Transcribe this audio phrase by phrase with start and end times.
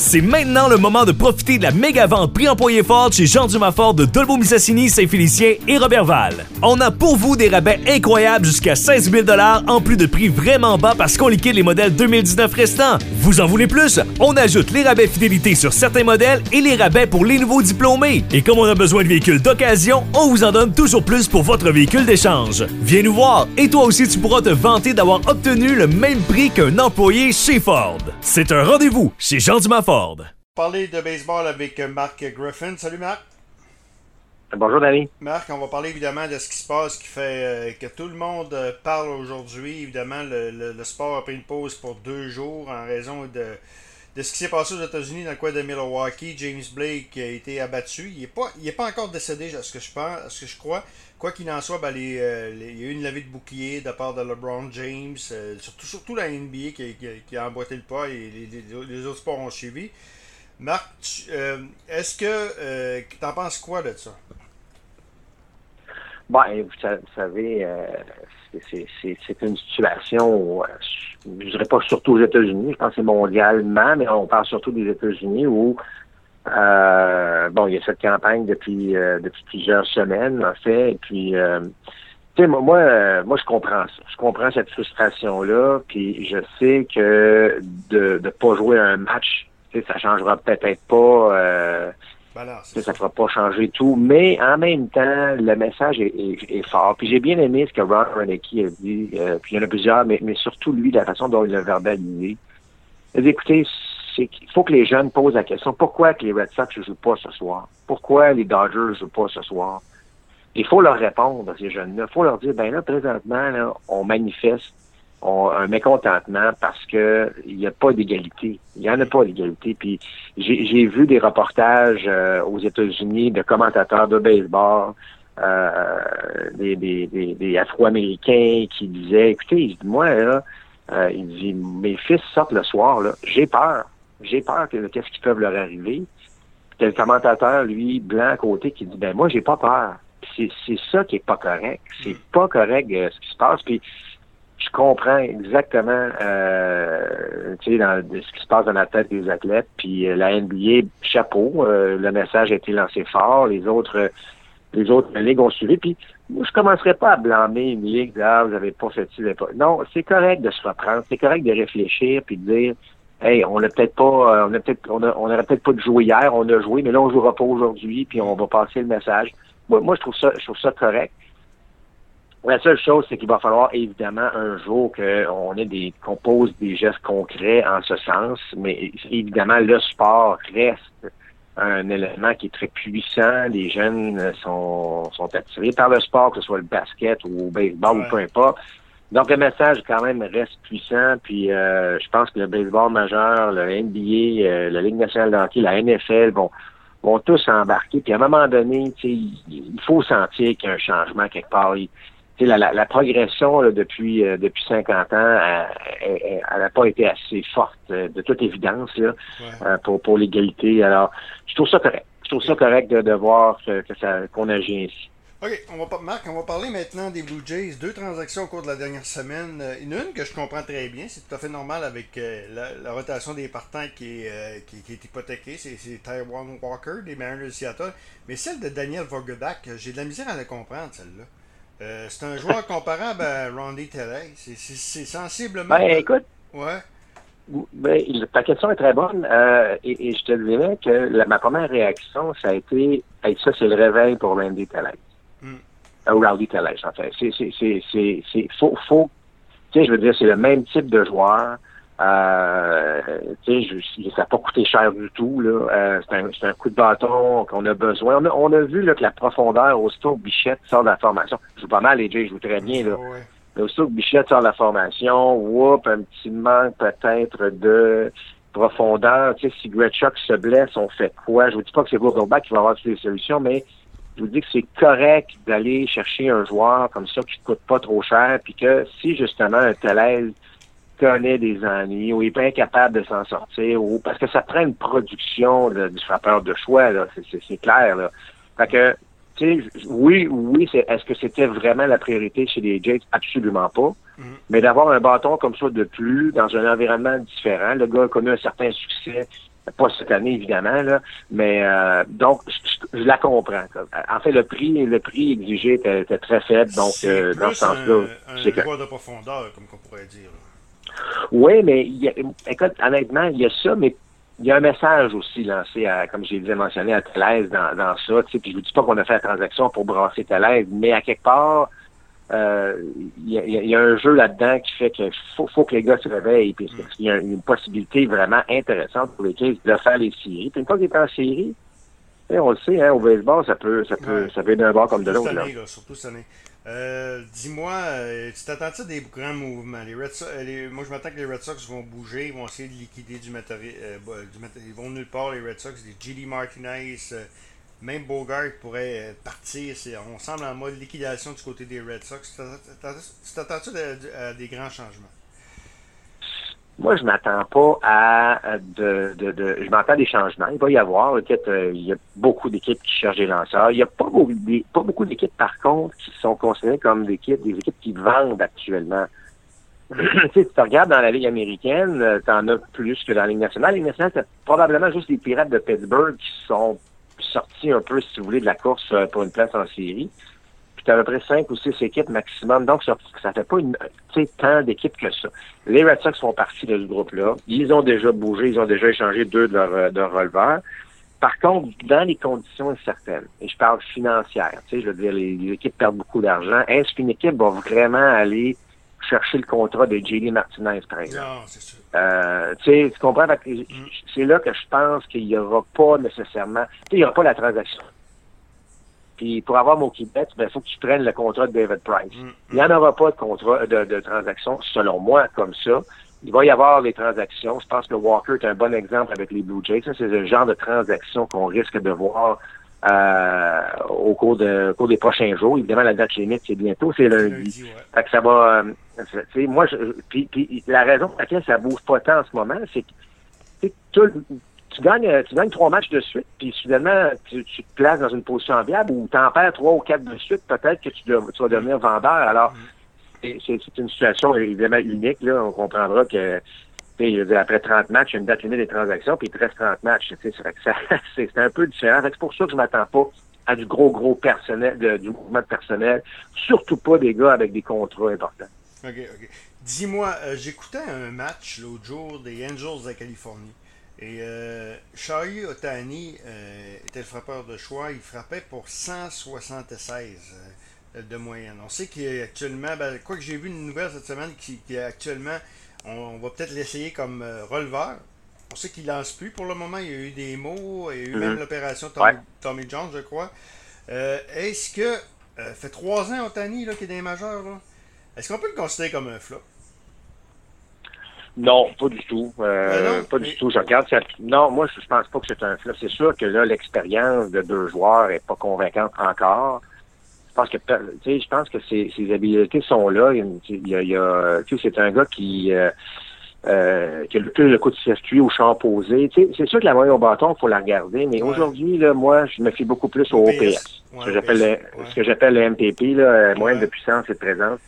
[0.00, 3.48] C'est maintenant le moment de profiter de la méga vente prix employé fort chez Jean
[3.48, 6.46] Dumas Ford de Dolbeau Missassini, Saint-Félicien et Robertval.
[6.62, 9.26] On a pour vous des rabais incroyables jusqu'à 16 000
[9.66, 12.98] en plus de prix vraiment bas parce qu'on liquide les modèles 2019 restants.
[13.18, 13.98] Vous en voulez plus?
[14.20, 18.22] On ajoute les rabais fidélité sur certains modèles et les rabais pour les nouveaux diplômés.
[18.32, 21.42] Et comme on a besoin de véhicules d'occasion, on vous en donne toujours plus pour
[21.42, 22.64] votre véhicule d'échange.
[22.82, 26.50] Viens nous voir et toi aussi tu pourras te vanter d'avoir obtenu le même prix
[26.50, 27.98] qu'un employé chez Ford.
[28.20, 30.18] C'est un rendez-vous chez Jean Dumas Ford.
[30.54, 32.76] Parler de baseball avec Marc Griffin.
[32.76, 33.22] Salut Marc.
[34.54, 35.08] Bonjour Danny.
[35.18, 38.06] Marc, on va parler évidemment de ce qui se passe, qui fait euh, que tout
[38.06, 39.84] le monde euh, parle aujourd'hui.
[39.84, 43.46] Évidemment, le, le, sport a pris une pause pour deux jours en raison de,
[44.18, 46.36] de ce qui s'est passé aux États-Unis dans le coin de Milwaukee.
[46.36, 48.10] James Blake a été abattu.
[48.10, 50.84] Il n'est pas, pas encore décédé, à ce que je pense, ce que je crois.
[51.20, 53.84] Quoi qu'il en soit, ben, euh, il y a eu une levée de bouclier de
[53.84, 58.28] la part de LeBron James, surtout, surtout la NBA qui, a emboîté le pas et
[58.50, 59.88] les, les autres sports ont suivi.
[60.58, 62.24] Marc, euh, est-ce que
[62.58, 64.18] euh, tu en penses quoi de ça?
[66.28, 67.86] Bon, vous, savez, euh,
[68.52, 70.62] c'est une situation,
[71.24, 74.46] je ne dirais pas surtout aux États-Unis, je pense que c'est mondialement, mais on parle
[74.46, 75.76] surtout des États-Unis où,
[76.46, 81.34] bon, il y a cette campagne depuis, depuis plusieurs semaines, en fait, et puis,
[82.34, 84.02] tu sais, moi, moi, moi, je comprends ça.
[84.08, 87.58] Je comprends cette frustration-là, puis je sais que
[87.90, 89.48] de ne pas jouer un match
[89.86, 91.92] ça changera peut-être pas.
[92.36, 96.94] Euh, ça ne fera pas changer tout, mais en même temps, le message est, fort.
[96.96, 99.64] Puis j'ai bien aimé ce que Ron Renecki a dit, euh, puis il y en
[99.64, 102.36] a plusieurs, mais, surtout lui, la façon dont il l'a verbalisé.
[103.14, 103.66] Il a dit, écoutez,
[104.18, 106.94] il faut que les jeunes posent la question, pourquoi que les Red Sox ne jouent
[106.94, 107.68] pas ce soir?
[107.86, 109.80] Pourquoi les Dodgers ne jouent pas ce soir?
[110.54, 112.06] Il faut leur répondre à ces jeunes-là.
[112.08, 114.74] Il faut leur dire, ben là, présentement, là, on manifeste
[115.22, 118.60] ont un mécontentement parce que il n'y a pas d'égalité.
[118.76, 119.74] Il n'y en a pas d'égalité.
[119.74, 119.98] Puis
[120.36, 124.92] j'ai vu des reportages euh, aux États-Unis de commentateurs de baseball,
[125.40, 126.00] euh,
[126.54, 130.42] des, des, des, Afro-Américains qui disaient, écoutez, moi, là,
[130.92, 133.84] euh, il dit, mes fils sortent le soir, là, j'ai peur.
[134.20, 136.02] J'ai peur que qu'est-ce qui peut leur arriver.
[136.76, 139.96] Puis le commentateur, lui, blanc à côté, qui dit, ben moi, j'ai pas peur.
[140.36, 141.80] C'est ça qui est pas correct.
[142.02, 143.62] C'est pas correct ce qui se passe.
[143.62, 143.80] Puis
[144.68, 149.68] je comprends exactement euh, ce qui se passe dans la tête des athlètes.
[149.76, 154.10] Puis euh, la NBA, chapeau, euh, le message a été lancé fort, les autres
[154.74, 155.78] les autres ligues ont suivi.
[155.78, 155.96] Puis
[156.28, 159.46] moi, je commencerai pas à blâmer une ligue ah, vous avez pas fait ci, pas.
[159.54, 162.74] Non, c'est correct de se reprendre, c'est correct de réfléchir puis de dire
[163.22, 166.46] Hey, on n'a peut-être pas on a peut-être on, peut-être pas de jouer hier, on
[166.48, 169.32] a joué, mais là on jouera pas aujourd'hui, puis on va passer le message.
[169.68, 171.12] Moi, moi je trouve ça je trouve ça correct.
[172.44, 176.54] La seule chose, c'est qu'il va falloir évidemment un jour qu'on ait des qu'on pose
[176.60, 181.12] des gestes concrets en ce sens, mais évidemment le sport reste
[181.56, 183.48] un élément qui est très puissant.
[183.50, 187.50] Les jeunes sont, sont attirés par le sport, que ce soit le basket ou le
[187.50, 188.58] baseball ou peu importe.
[189.10, 191.16] Donc le message quand même reste puissant.
[191.22, 195.60] Puis euh, je pense que le baseball majeur, le NBA, euh, la Ligue nationale d'hockey,
[195.60, 196.50] la NFL vont
[197.02, 198.00] vont tous embarquer.
[198.00, 201.74] Puis à un moment donné, il faut sentir qu'il y a un changement quelque part
[202.46, 205.66] la, la, progression depuis euh, depuis 50 ans,
[206.00, 209.14] elle n'a pas été assez forte, euh, de toute évidence, là,
[209.62, 210.82] euh, pour, pour l'égalité.
[210.82, 211.10] Alors,
[211.46, 212.06] je trouve ça correct.
[212.24, 215.10] Je trouve ça correct de, de voir que, ça qu'on agit ainsi.
[215.40, 217.76] OK, on va, Marc, on va parler maintenant des Blue Jays.
[217.80, 219.62] Deux transactions au cours de la dernière semaine.
[219.80, 222.20] Une, une que je comprends très bien, c'est tout à fait normal avec
[222.52, 225.56] la, rotation des partants qui est, qui, est hypothéquée.
[225.56, 227.92] C'est, Taiwan Walker des Mariners de Seattle.
[228.26, 231.24] Mais celle de Daniel Vogelbach, j'ai de la misère à la comprendre, celle-là.
[231.80, 234.32] Euh, c'est un joueur comparable à Randy Telley.
[234.34, 235.78] C'est sensiblement.
[235.78, 236.24] Ben, écoute.
[236.52, 236.78] Ouais.
[237.72, 238.02] Ben,
[238.32, 239.26] ta question est très bonne.
[239.30, 243.02] Euh, et, je te dirais que ma première réaction, ça a été
[243.42, 244.94] ça, c'est le réveil pour Randy Telley.
[245.40, 245.56] Hmm.
[246.08, 247.12] Euh, ou Randy Telley, en fait.
[247.18, 248.48] C'est.
[248.58, 249.10] Faut, faut,
[249.70, 251.58] tu sais, je veux dire, c'est le même type de joueur.
[252.00, 253.00] Euh,
[253.44, 253.66] sais,
[254.14, 255.40] ça n'a pas coûté cher du tout.
[255.40, 255.66] Là.
[255.72, 258.18] Euh, c'est, un, coup de bâton qu'on a besoin.
[258.18, 260.96] On a, on a vu là, que la profondeur, aussitôt que Bichette sort de la
[260.96, 262.84] formation, je joue pas mal, les Jays, je joue très bien.
[262.84, 262.96] Là.
[263.56, 268.12] Mais aussitôt que Bichette sort de la formation, whoop, un petit manque peut-être de
[268.52, 269.34] profondeur.
[269.34, 271.50] Tu sais, si Gretschuk se blesse, on fait quoi?
[271.50, 273.64] Je vous dis pas que c'est Vogelbach qui va avoir toutes les solutions, mais
[274.16, 277.60] je vous dis que c'est correct d'aller chercher un joueur comme ça qui ne coûte
[277.66, 280.32] pas trop cher, puis que si justement un tel
[280.98, 284.42] connaît des ennuis ou il n'est pas incapable de s'en sortir ou parce que ça
[284.42, 287.96] prend une production du frappeur de choix, là, c'est, clair.
[287.96, 288.10] Là.
[288.56, 288.96] Fait que,
[289.36, 293.00] tu sais, oui, oui, c'est, est-ce que c'était vraiment la priorité chez les Jays?
[293.12, 293.92] Absolument pas.
[294.18, 294.22] Mm-hmm.
[294.50, 298.08] Mais d'avoir un bâton comme ça de plus dans un environnement différent, le gars a
[298.08, 299.28] connu un certain succès
[299.76, 303.64] Pas cette année, évidemment, là, mais euh, donc je, la comprends.
[304.08, 308.06] En fait, le prix le prix exigé était, très faible, donc euh, dans ce sens-là.
[308.42, 310.30] C'est un joueur de profondeur, comme on pourrait dire.
[311.32, 311.88] Oui, mais
[312.46, 313.94] écoute, honnêtement, il y a ça, mais
[314.40, 317.76] il y a un message aussi lancé, à, comme j'ai déjà mentionné, à Thalaise dans,
[317.76, 318.22] dans ça.
[318.22, 321.00] Puis je vous dis pas qu'on a fait la transaction pour brasser Thalaise, mais à
[321.00, 321.70] quelque part,
[322.30, 322.76] euh,
[323.26, 326.08] il y, a un jeu là-dedans qui fait qu'il faut, faut, que les gars se
[326.08, 326.52] réveillent.
[326.52, 330.50] Puis il y a une possibilité vraiment intéressante pour les Kings de faire les séries.
[330.50, 331.54] Puis une fois qu'ils est en série,
[332.30, 334.88] on le sait, hein, au baseball, ça peut, ça peut, ça peut être d'un bord
[334.88, 335.30] comme de l'autre.
[335.66, 336.24] Surtout cette année.
[336.68, 339.82] Euh, dis-moi, euh, tu t'attends-tu des grands mouvements?
[339.84, 342.46] Les Red Sox, euh, moi, je m'attends que les Red Sox vont bouger, ils vont
[342.46, 343.98] essayer de liquider du matériel.
[344.66, 345.82] ils vont nulle part, les Red Sox.
[345.82, 346.26] Des G.D.
[346.26, 346.98] Martinez,
[347.80, 349.76] même Bogart pourrait partir.
[350.14, 352.36] On semble en mode liquidation du côté des Red Sox.
[352.36, 353.70] Tu t'attends-tu
[354.14, 355.08] à des grands changements?
[356.78, 360.46] Moi, je m'attends pas à de, de, de je m'attends des changements.
[360.52, 363.72] Il va y avoir, euh, il y a beaucoup d'équipes qui cherchent des lanceurs.
[363.72, 364.32] Il y a pas beaucoup,
[364.72, 368.40] pas beaucoup d'équipes, par contre, qui sont considérées comme des équipes, des équipes qui vendent
[368.40, 369.06] actuellement.
[370.34, 373.38] tu regardes dans la Ligue américaine, euh, tu en as plus que dans la Ligue
[373.38, 373.70] nationale.
[373.72, 376.78] La Ligue nationale, c'est probablement juste les pirates de Pittsburgh qui sont
[377.18, 380.10] sortis un peu, si vous voulez, de la course euh, pour une place en série
[380.88, 382.64] à peu près cinq ou six équipes maximum.
[382.64, 383.76] Donc, ça, ça fait pas une,
[384.38, 385.28] tant d'équipes que ça.
[385.66, 387.36] Les Red Sox font partie de ce groupe-là.
[387.46, 390.60] Ils ont déjà bougé, ils ont déjà échangé deux de leurs de releveurs.
[391.20, 395.52] Par contre, dans les conditions incertaines, et je parle tu sais, je veux dire, les,
[395.52, 396.62] équipes perdent beaucoup d'argent.
[396.68, 398.56] Est-ce qu'une équipe va vraiment aller
[399.08, 400.30] chercher le contrat de J.D.
[400.30, 401.26] Martinez, par exemple?
[401.26, 401.78] Non, c'est sûr.
[401.96, 403.26] Euh, tu sais, tu comprends?
[403.26, 403.64] Mm.
[404.14, 407.14] C'est là que je pense qu'il n'y aura pas nécessairement, tu sais, il n'y aura
[407.14, 407.82] pas la transaction
[409.18, 412.14] puis pour avoir mon il ben, faut que tu prennes le contrat de David Price.
[412.16, 412.32] Mm, mm.
[412.52, 415.82] Il n'y en aura pas de contrat de, de transaction, selon moi, comme ça.
[416.24, 417.60] Il va y avoir des transactions.
[417.60, 419.82] Je pense que Walker est un bon exemple avec les Blue Jays.
[419.84, 422.38] Ça, c'est le genre de transaction qu'on risque de voir
[422.90, 425.58] euh, au, cours de, au cours des prochains jours.
[425.58, 427.64] Évidemment, la date limite, c'est bientôt, c'est lundi.
[427.94, 428.62] Fait que ça va.
[428.62, 429.76] Euh, moi, je,
[430.08, 433.68] puis, puis, la raison pour laquelle ça bouge pas tant en ce moment, c'est que
[433.92, 434.10] tout,
[434.78, 438.08] tu gagnes, euh, tu gagnes trois matchs de suite, puis soudainement, tu, te places dans
[438.08, 441.02] une position enviable ou tu en perds trois ou quatre de suite, peut-être que tu,
[441.02, 442.12] tu, vas devenir vendeur.
[442.12, 442.52] Alors,
[443.20, 445.20] c'est une situation évidemment unique.
[445.20, 445.42] Là.
[445.42, 446.40] On comprendra que
[447.34, 449.56] après 30 matchs, il y a une date limite des transactions, puis il te reste
[449.56, 450.12] 30 matchs.
[451.16, 452.00] C'est un peu différent.
[452.04, 453.10] C'est pour ça que je m'attends pas
[453.46, 456.02] à du gros, gros personnel, du mouvement de personnel,
[456.46, 458.46] surtout pas des gars avec des contrats importants.
[458.84, 459.28] OK, OK.
[459.62, 463.52] Dis-moi, euh, j'écoutais un match l'autre jour des Angels de Californie.
[464.00, 464.76] Et euh,
[465.48, 467.90] Otani euh, était le frappeur de choix.
[467.90, 470.16] Il frappait pour 176
[470.94, 471.56] euh, de moyenne.
[471.64, 475.38] On sait qu'actuellement, ben, quoi que j'ai vu une nouvelle cette semaine qui, qui actuellement,
[475.84, 477.98] on, va peut-être l'essayer comme euh, releveur.
[478.52, 479.78] On sait qu'il lance plus pour le moment.
[479.78, 480.92] Il y a eu des mots.
[480.92, 481.40] Il y a eu même mhm.
[481.40, 481.90] l'opération
[482.40, 483.32] Tommy, Jones, je crois.
[483.88, 484.96] Est-ce que,
[485.54, 487.42] fait trois ans Otani là, qui est des majeurs,
[488.16, 489.42] est-ce qu'on peut le considérer comme un flop?
[491.38, 492.32] Non, pas du tout.
[492.40, 493.48] Euh, pas du tout.
[493.48, 493.86] Je regarde
[494.18, 495.74] Non, moi, je pense pas que c'est un flop.
[495.80, 499.62] C'est sûr que là, l'expérience de deux joueurs est pas convaincante encore.
[500.30, 500.64] Je pense que, tu
[501.04, 503.12] sais, je pense que ses, ses habiletés sont là.
[503.12, 505.70] Il y a, il y a tu sais, c'est un gars qui, euh,
[506.46, 509.08] euh, qui a le plus le coup de circuit au champ posé.
[509.08, 511.78] Tu sais, c'est sûr que la moyenne au bâton, il faut la regarder, mais aujourd'hui,
[511.78, 513.82] là, moi, je me fie beaucoup plus au OPS.
[514.00, 517.60] ce que j'appelle ce que j'appelle le MPP, là, moyenne de puissance et de présence.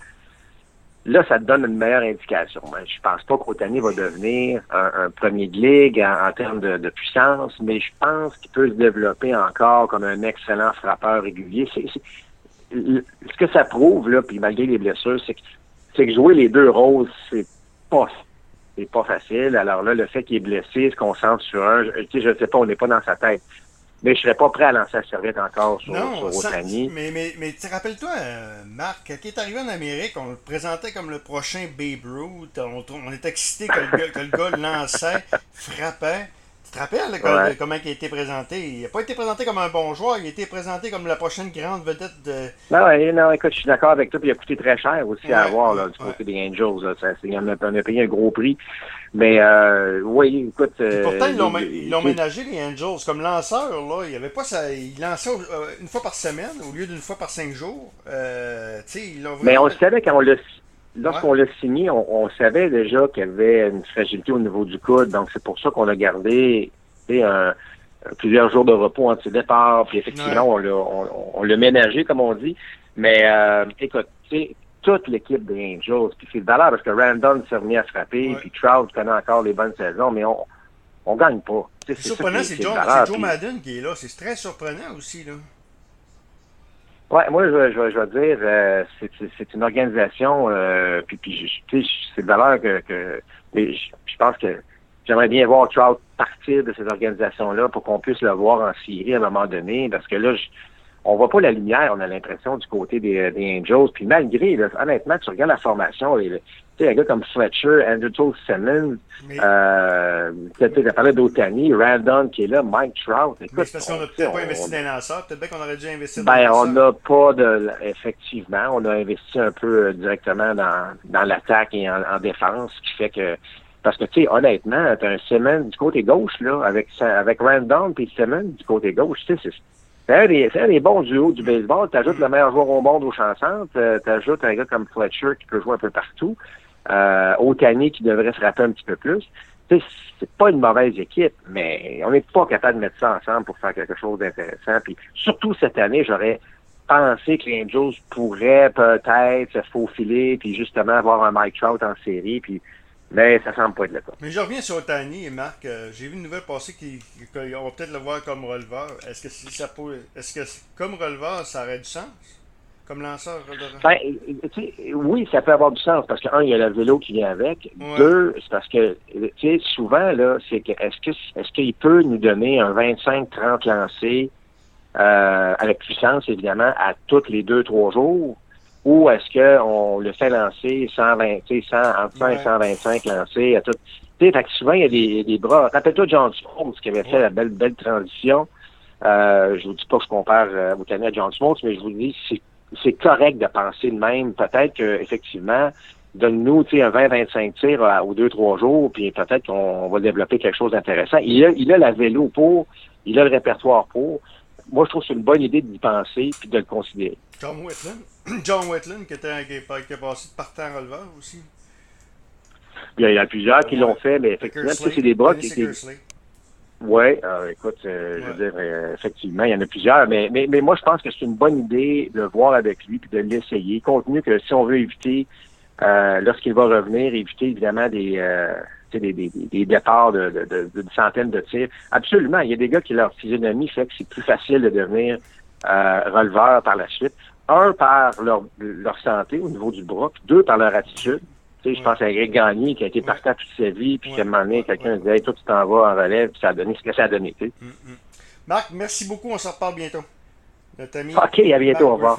[1.07, 2.61] Là, ça te donne une meilleure indication.
[2.85, 7.59] Je je pense pas qu'Otani va devenir un, premier de ligue en, termes de, puissance,
[7.61, 11.67] mais je pense qu'il peut se développer encore comme un excellent frappeur régulier.
[11.73, 15.41] ce que ça prouve, là, puis malgré les blessures, c'est que,
[15.97, 17.47] que jouer les deux rôles, c'est
[17.89, 18.07] pas
[18.77, 19.57] c'est pas facile.
[19.57, 21.91] Alors là, le fait qu'il est blessé, se concentre sur un, je,
[22.21, 23.43] je sais pas, on n'est pas dans sa tête
[24.03, 27.35] mais je serais pas prêt à lancer la serviette encore sur, non, sur Mais, mais,
[27.39, 31.67] mais rappelle-toi, euh, Marc, qui est arrivé en Amérique, on le présentait comme le prochain
[31.79, 32.59] Babe Ruth.
[32.59, 36.29] On, on était excité que le, gars, que le gars lançait, frappait.
[36.71, 38.61] Tu te rappelles comment il a été présenté?
[38.61, 41.17] Il n'a pas été présenté comme un bon joueur, il a été présenté comme la
[41.17, 42.47] prochaine grande vedette de.
[42.71, 45.03] Non, ouais, non écoute, je suis d'accord avec toi, puis il a coûté très cher
[45.09, 46.85] aussi à avoir là, du côté des Angels.
[46.85, 46.95] Là.
[47.01, 48.57] Ça, en a payé un gros prix.
[49.13, 50.75] Mais euh, oui, écoute.
[50.81, 53.05] Euh, pourtant, ils l'ont ménagé, les Angels.
[53.05, 54.73] Comme lanceur, là, il avait pas ça.
[54.73, 57.93] Il lançait euh, une fois par semaine au lieu d'une fois par cinq jours.
[58.09, 59.39] Euh, ils vraiment...
[59.43, 60.37] Mais on le savait quand on l'a.
[61.01, 65.09] Lorsqu'on l'a signé, on, savait déjà qu'il y avait une fragilité au niveau du coude.
[65.09, 66.71] Donc, c'est pour ça qu'on a gardé
[67.11, 67.55] un,
[68.19, 69.87] plusieurs jours de repos en ses départ.
[69.87, 72.57] Puis effectivement, on l'a on, l'a ménagé, comme on dit.
[72.97, 74.09] Mais euh, écoute,
[74.83, 76.11] toute l'équipe des Angels.
[76.19, 79.53] Puis c'est valable parce que Randall s'est remis à frapper, puis Trout connaît encore les
[79.53, 80.47] bonnes saisons, mais on,
[81.07, 81.69] on gagne pas.
[81.87, 83.95] C'est surprenant, c'est Joe Madden qui est là.
[83.97, 85.25] C'est très surprenant aussi.
[85.25, 85.33] Là.
[87.11, 88.85] Ouais, moi, je, je, je vais dire, euh,
[89.37, 93.21] c'est une organisation, euh, puis, puis c'est de valeur que, que
[93.53, 94.63] je, pense que
[95.05, 99.15] j'aimerais bien voir Trout partir de cette organisation-là pour qu'on puisse le voir en Syrie
[99.15, 100.43] à un moment donné, parce que là, je,
[101.05, 103.91] on voit pas la lumière, on a l'impression du côté des, des Angels.
[103.93, 106.41] Puis malgré, honnêtement, tu regardes la formation, tu
[106.85, 109.37] sais, un gars comme Fletcher, Andrew Simmons, Mais...
[109.43, 113.37] euh, tu as parlé d'Otani, Randon qui est là, Mike Trout.
[113.41, 115.65] Écoute, Mais c'est parce qu'on n'a peut-être pas investi dans les lanceurs, peut-être bien qu'on
[115.65, 119.87] aurait dû investir dans ben, on n'a pas de, effectivement, on a investi un peu
[119.87, 123.37] euh, directement dans, dans l'attaque et en, en défense, ce qui fait que
[123.83, 127.93] parce que, tu sais, honnêtement, t'as un Simmons du côté gauche, là, avec, avec Randon
[127.95, 129.51] puis Simmons du côté gauche, tu sais,
[130.07, 131.89] c'est un, des, un des bons duos du baseball.
[131.89, 133.69] T'ajoutes le meilleur joueur au monde aux chansons.
[134.05, 136.37] T'ajoutes un gars comme Fletcher qui peut jouer un peu partout.
[136.91, 139.23] Euh, Otani qui devrait se rappeler un petit peu plus.
[140.19, 143.59] C'est pas une mauvaise équipe, mais on n'est pas capable de mettre ça ensemble pour
[143.59, 144.81] faire quelque chose d'intéressant.
[144.83, 146.41] Puis surtout cette année, j'aurais
[146.89, 151.95] pensé que les Angels pourraient peut-être se faufiler, puis justement avoir un Mike Trout en
[152.05, 152.61] série, puis
[153.13, 154.13] mais ça semble pas être le cas.
[154.21, 155.65] Mais je reviens sur Otani et Marc.
[155.65, 158.97] Euh, j'ai vu une nouvelle passer qu'on va peut-être le voir comme releveur.
[159.09, 160.41] Est-ce que ça peut, est-ce que
[160.77, 162.07] comme releveur, ça aurait du sens?
[162.91, 163.39] Comme lanceur
[163.85, 163.99] ben,
[164.95, 167.13] Oui, ça peut avoir du sens parce que, un, il y a le vélo qui
[167.13, 167.71] vient avec.
[167.97, 172.03] Deux, c'est parce que, tu sais, souvent, là, c'est que, est-ce que, est-ce qu'il peut
[172.03, 174.29] nous donner un 25-30 lancé,
[174.99, 178.37] euh, avec puissance, évidemment, à toutes les deux, trois jours?
[178.85, 183.73] ou est-ce qu'on le fait lancer 120, 100, entre 100 et 125 lancés à tout.
[184.19, 185.69] Tu sais, souvent, il y a des, des bras.
[185.73, 188.49] Rappelle-toi John Smoltz qui avait fait la belle, belle transition.
[189.05, 191.91] Euh, je vous dis pas que je compare euh, à John Smoltz, mais je vous
[191.91, 192.41] dis c'est
[192.83, 194.33] c'est correct de penser de même.
[194.35, 195.71] Peut-être que effectivement,
[196.15, 200.57] donne-nous un 20-25 tirs euh, aux deux, trois jours, puis peut-être qu'on va développer quelque
[200.57, 201.19] chose d'intéressant.
[201.19, 202.67] Il a, il a la vélo pour,
[203.07, 204.21] il a le répertoire pour.
[204.73, 207.19] Moi, je trouve que c'est une bonne idée d'y penser puis de le considérer.
[207.41, 207.99] John Whitland.
[208.45, 211.39] John Whitland qui, était, qui, est passé de partant releveur aussi.
[212.99, 215.71] Il y, a, plusieurs qui l'ont fait, mais effectivement, c'est des bras qui étaient.
[216.81, 220.31] Oui, euh, écoute, euh, je veux dire, euh, effectivement, il y en a plusieurs, mais,
[220.33, 223.11] mais, mais moi, je pense que c'est une bonne idée de voir avec lui puis
[223.11, 225.27] de l'essayer, compte tenu que si on veut éviter,
[225.81, 228.23] lorsqu'il va revenir, éviter évidemment des,
[228.93, 231.69] des, des, des, départs de, de, de, centaines de tirs.
[231.91, 234.71] Absolument, il y a des gars qui leur physionomie fait que c'est plus facile de
[234.71, 235.19] devenir
[235.65, 237.15] releveur par la suite
[237.51, 241.21] un, par leur, leur santé au niveau du bras, puis deux, par leur attitude.
[241.63, 244.15] Tu sais, je pense à Greg Gagné qui a été partant toute sa vie, puis
[244.15, 246.49] qu'à un moment donné, quelqu'un disait hey, toi, tu t'en vas en relève, puis ça
[246.49, 247.35] a donné ce que ça a donné.
[247.39, 247.53] Tu sais.
[247.61, 247.97] Mm, mm.
[248.47, 250.03] Marc, merci beaucoup, on se reparle bientôt.
[250.79, 252.17] OK, à bientôt, au revoir.